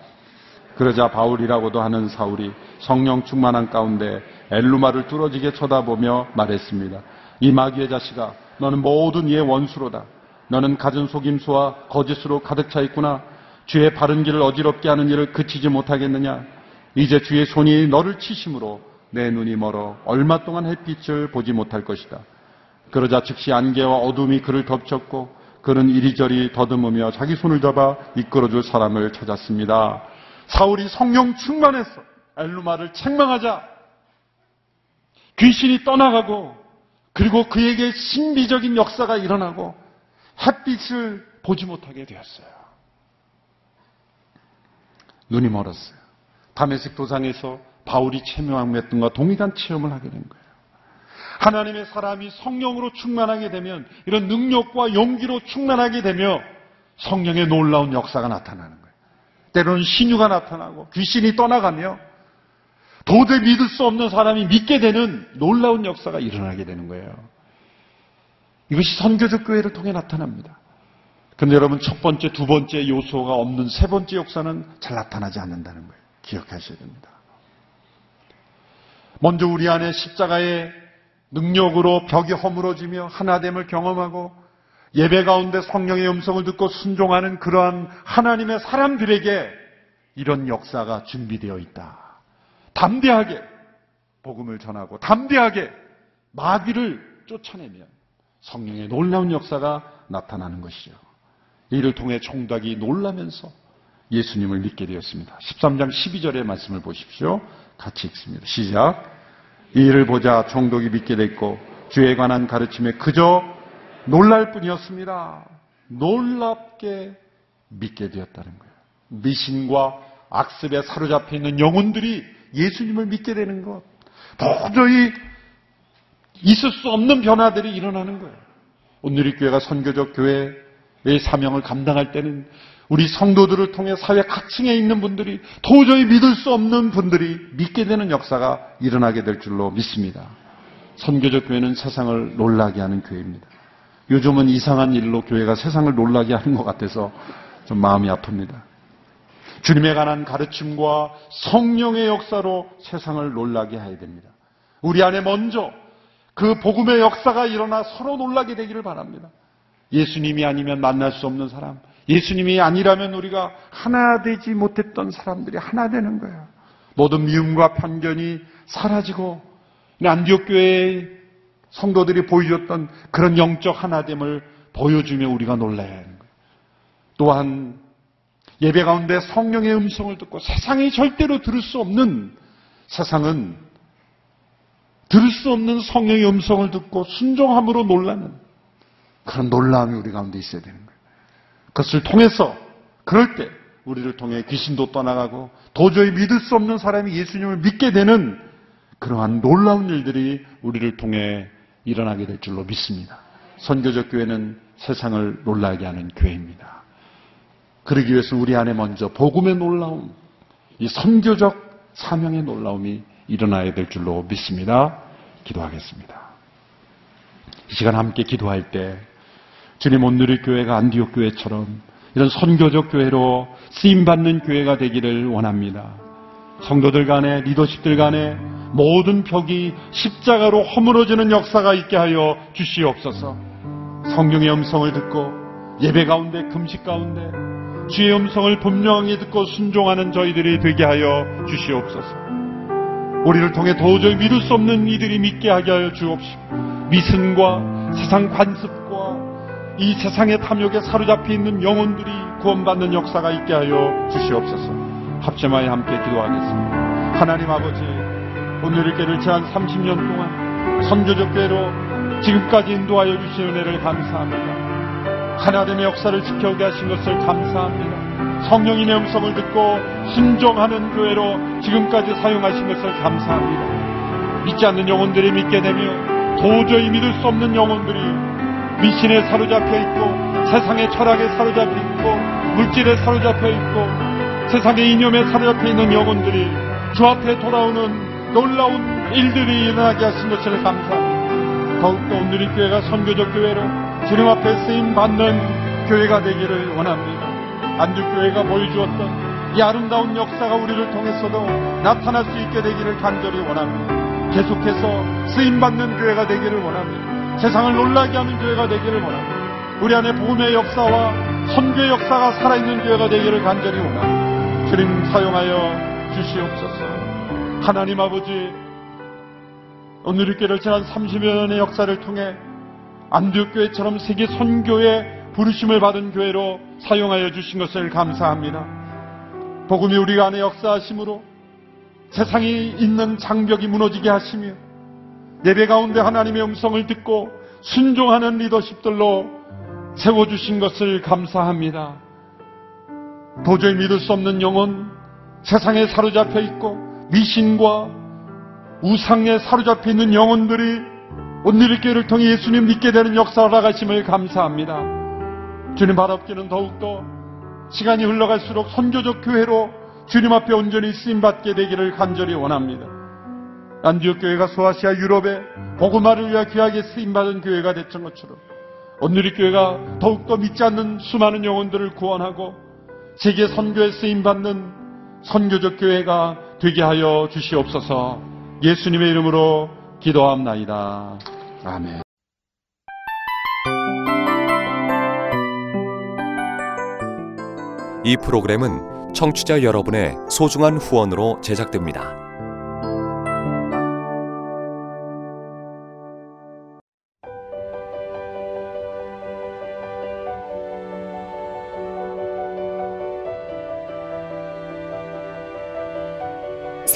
[0.76, 4.22] 그러자 바울이라고도 하는 사울이 성령 충만한 가운데
[4.52, 7.02] 엘루마를 뚫어지게 쳐다보며 말했습니다.
[7.42, 10.06] 이 마귀의 자식아, 너는 모든 이의 원수로다.
[10.50, 13.24] 너는 가진 속임수와 거짓으로 가득 차 있구나.
[13.66, 16.44] 주의 바른 길을 어지럽게 하는 일을 그치지 못하겠느냐.
[16.96, 22.20] 이제 주의 손이 너를 치심으로 내 눈이 멀어 얼마 동안 햇빛을 보지 못할 것이다.
[22.92, 30.04] 그러자 즉시 안개와 어둠이 그를 덮쳤고 그는 이리저리 더듬으며 자기 손을 잡아 이끌어줄 사람을 찾았습니다.
[30.48, 32.02] 사울이 성령 충만했어.
[32.38, 33.68] 엘루마를 책망하자
[35.38, 36.56] 귀신이 떠나가고
[37.14, 39.76] 그리고 그에게 신비적인 역사가 일어나고
[40.46, 42.48] 햇빛을 보지 못하게 되었어요.
[45.30, 45.98] 눈이 멀었어요.
[46.54, 50.49] 다메섹 도상에서 바울이 체명했던 것과 동일한 체험을 하게 된 거예요.
[51.40, 56.42] 하나님의 사람이 성령으로 충만하게 되면 이런 능력과 용기로 충만하게 되며
[56.98, 58.94] 성령의 놀라운 역사가 나타나는 거예요.
[59.54, 61.98] 때로는 신유가 나타나고 귀신이 떠나가며
[63.06, 67.16] 도저히 믿을 수 없는 사람이 믿게 되는 놀라운 역사가 일어나게 되는 거예요.
[68.70, 70.60] 이것이 선교적 교회를 통해 나타납니다.
[71.38, 76.02] 그런데 여러분 첫 번째, 두 번째 요소가 없는 세 번째 역사는 잘 나타나지 않는다는 거예요.
[76.22, 77.10] 기억하셔야 됩니다.
[79.22, 80.89] 먼저 우리 안에 십자가의
[81.32, 84.32] 능력으로 벽이 허물어지며 하나됨을 경험하고
[84.96, 89.50] 예배 가운데 성령의 음성을 듣고 순종하는 그러한 하나님의 사람들에게
[90.16, 91.98] 이런 역사가 준비되어 있다.
[92.74, 93.42] 담대하게
[94.24, 95.72] 복음을 전하고 담대하게
[96.32, 97.88] 마귀를 쫓아내면
[98.42, 100.92] 성령의 놀라운 역사가 나타나는 것이죠.
[101.70, 103.52] 이를 통해 총닭이 놀라면서
[104.12, 105.38] 예수님을 믿게 되었습니다.
[105.38, 107.42] 13장 12절의 말씀을 보십시오.
[107.78, 108.46] 같이 읽습니다.
[108.48, 109.19] 시작.
[109.76, 113.44] 이 일을 보자 총독이 믿게 됐고 주에 관한 가르침에 그저
[114.06, 115.46] 놀랄 뿐이었습니다.
[115.88, 117.14] 놀랍게
[117.70, 118.74] 믿게 되었다는 거예요.
[119.10, 119.98] 미신과
[120.30, 123.84] 악습에 사로잡혀 있는 영혼들이 예수님을 믿게 되는 것.
[124.38, 125.12] 도저히
[126.42, 128.36] 있을 수 없는 변화들이 일어나는 거예요.
[129.02, 130.54] 오늘의 교회가 선교적 교회
[131.06, 132.46] 의 사명을 감당할 때는
[132.90, 138.60] 우리 성도들을 통해 사회 각층에 있는 분들이 도저히 믿을 수 없는 분들이 믿게 되는 역사가
[138.82, 140.28] 일어나게 될 줄로 믿습니다.
[140.96, 143.48] 선교적 교회는 세상을 놀라게 하는 교회입니다.
[144.10, 147.12] 요즘은 이상한 일로 교회가 세상을 놀라게 하는 것 같아서
[147.66, 148.70] 좀 마음이 아픕니다.
[149.62, 154.30] 주님에 관한 가르침과 성령의 역사로 세상을 놀라게 해야 됩니다.
[154.82, 155.72] 우리 안에 먼저
[156.34, 159.30] 그 복음의 역사가 일어나 서로 놀라게 되기를 바랍니다.
[159.92, 166.20] 예수님이 아니면 만날 수 없는 사람, 예수님이 아니라면 우리가 하나 되지 못했던 사람들이 하나 되는
[166.20, 166.48] 거예요.
[166.96, 169.42] 모든 미움과 편견이 사라지고
[170.04, 171.08] 안디옥 교회의
[171.72, 176.34] 성도들이 보여줬던 그런 영적 하나됨을 보여주며 우리가 놀라야 하는 거예요.
[177.18, 177.80] 또한
[178.62, 182.36] 예배 가운데 성령의 음성을 듣고 세상이 절대로 들을 수 없는
[182.88, 183.56] 세상은
[185.10, 188.34] 들을 수 없는 성령의 음성을 듣고 순종함으로 놀라는
[189.26, 191.00] 그런 놀라움이 우리 가운데 있어야 되는 거예요.
[191.68, 192.56] 그것을 통해서
[193.04, 193.50] 그럴 때
[193.86, 198.40] 우리를 통해 귀신도 떠나가고 도저히 믿을 수 없는 사람이 예수님을 믿게 되는
[199.00, 201.48] 그러한 놀라운 일들이 우리를 통해
[201.86, 203.20] 일어나게 될 줄로 믿습니다.
[203.58, 206.84] 선교적 교회는 세상을 놀라게 하는 교회입니다.
[207.84, 210.14] 그러기 위해서 우리 안에 먼저 복음의 놀라움,
[210.78, 215.02] 이 선교적 사명의 놀라움이 일어나야 될 줄로 믿습니다.
[215.44, 216.30] 기도하겠습니다.
[217.70, 219.00] 이 시간 함께 기도할 때
[219.80, 221.66] 주님 오늘 의 교회가 안디옥 교회처럼
[222.14, 225.94] 이런 선교적 교회로 쓰임 받는 교회가 되기를 원합니다.
[226.64, 228.36] 성도들 간에 리더십들 간에
[228.74, 233.38] 모든 벽이 십자가로 허물어지는 역사가 있게 하여 주시옵소서.
[234.16, 235.32] 성령의 음성을 듣고
[235.82, 237.32] 예배 가운데 금식 가운데
[237.90, 242.18] 주의 음성을 분명히 듣고 순종하는 저희들이 되게 하여 주시옵소서.
[243.26, 248.89] 우리를 통해 도저히 믿을 수 없는 이들이 믿게 하게 하여 주옵시고 미신과 세상 관습과
[249.80, 252.12] 이 세상의 탐욕에 사로잡혀 있는 영혼들이
[252.42, 254.74] 구원받는 역사가 있게 하여 주시옵소서.
[255.22, 257.18] 합심하여 함께 기도하겠습니다.
[257.18, 257.82] 하나님 아버지,
[258.62, 265.46] 오늘의 교회를 지난 30년 동안 선교적 교회로 지금까지 인도하여 주신 은혜를 감사합니다.
[265.46, 268.50] 하나님의 역사를 지켜오게 하신 것을 감사합니다.
[268.50, 269.80] 성령님의 음성을 듣고
[270.14, 274.44] 순종하는 교회로 지금까지 사용하신 것을 감사합니다.
[274.44, 278.29] 믿지 않는 영혼들이 믿게 되며 도저히 믿을 수 없는 영혼들이
[278.82, 282.16] 미신에 사로잡혀 있고 세상의 철학에 사로잡혀 있고
[282.56, 283.88] 물질에 사로잡혀 있고
[284.50, 286.50] 세상의 이념에 사로잡혀 있는 영혼들이
[286.94, 291.82] 주 앞에 돌아오는 놀라운 일들이 일어나게 하신 것을 감사합니다.
[291.82, 293.62] 더욱더 오늘의 교회가 선교적 교회로
[294.08, 297.28] 주님 앞에 쓰임 받는 교회가 되기를 원합니다.
[297.80, 301.46] 안주교회가 보여주었던 이 아름다운 역사가 우리를 통해서도
[301.84, 304.32] 나타날 수 있게 되기를 간절히 원합니다.
[304.32, 307.09] 계속해서 쓰임받는 교회가 되기를 원합니다.
[307.42, 309.80] 세상을 놀라게 하는 교회가 되기를 원합니다.
[309.82, 311.14] 우리 안에 복음의 역사와
[311.56, 314.70] 선교의 역사가 살아있는 교회가 되기를 간절히 원합니다.
[314.70, 316.84] 주님 사용하여 주시옵소서.
[317.62, 318.52] 하나님 아버지,
[320.04, 322.36] 오늘 교회를 지난 30여 년의 역사를 통해
[323.10, 328.66] 안디옥 교회처럼 세계 선교의 부르심을 받은 교회로 사용하여 주신 것을 감사합니다.
[329.70, 331.24] 복음이 우리 안에 역사하심으로
[332.12, 334.54] 세상이 있는 장벽이 무너지게 하시며
[335.46, 337.30] 예배 가운데 하나님의 음성을 듣고
[337.62, 339.26] 순종하는 리더십들로
[339.96, 341.96] 세워주신 것을 감사합니다.
[343.46, 344.92] 도저히 믿을 수 없는 영혼,
[345.44, 346.78] 세상에 사로잡혀 있고
[347.12, 347.90] 미신과
[348.82, 350.90] 우상에 사로잡혀 있는 영혼들이
[351.46, 355.76] 오늘의 교회를 통해 예수님 믿게 되는 역사를 나가심을 감사합니다.
[355.76, 357.04] 주님 바랍기는 더욱더
[357.72, 359.70] 시간이 흘러갈수록 선교적 교회로
[360.08, 362.99] 주님 앞에 온전히 쓰임받게 되기를 간절히 원합니다.
[363.82, 365.42] 안디옥 교회가 소아시아 유럽에
[365.78, 368.38] 복음화를 위하 귀하게 쓰임받은 교회가 됐던 것처럼
[369.02, 372.56] 오늘의 교회가 더욱더 믿지 않는 수많은 영혼들을 구원하고
[373.18, 374.80] 세계 선교에 쓰임받는
[375.24, 378.22] 선교적 교회가 되게 하여 주시옵소서
[378.62, 379.70] 예수님의 이름으로
[380.02, 381.20] 기도합나이다.
[381.64, 382.02] 아멘.
[388.04, 392.29] 이 프로그램은 청취자 여러분의 소중한 후원으로 제작됩니다.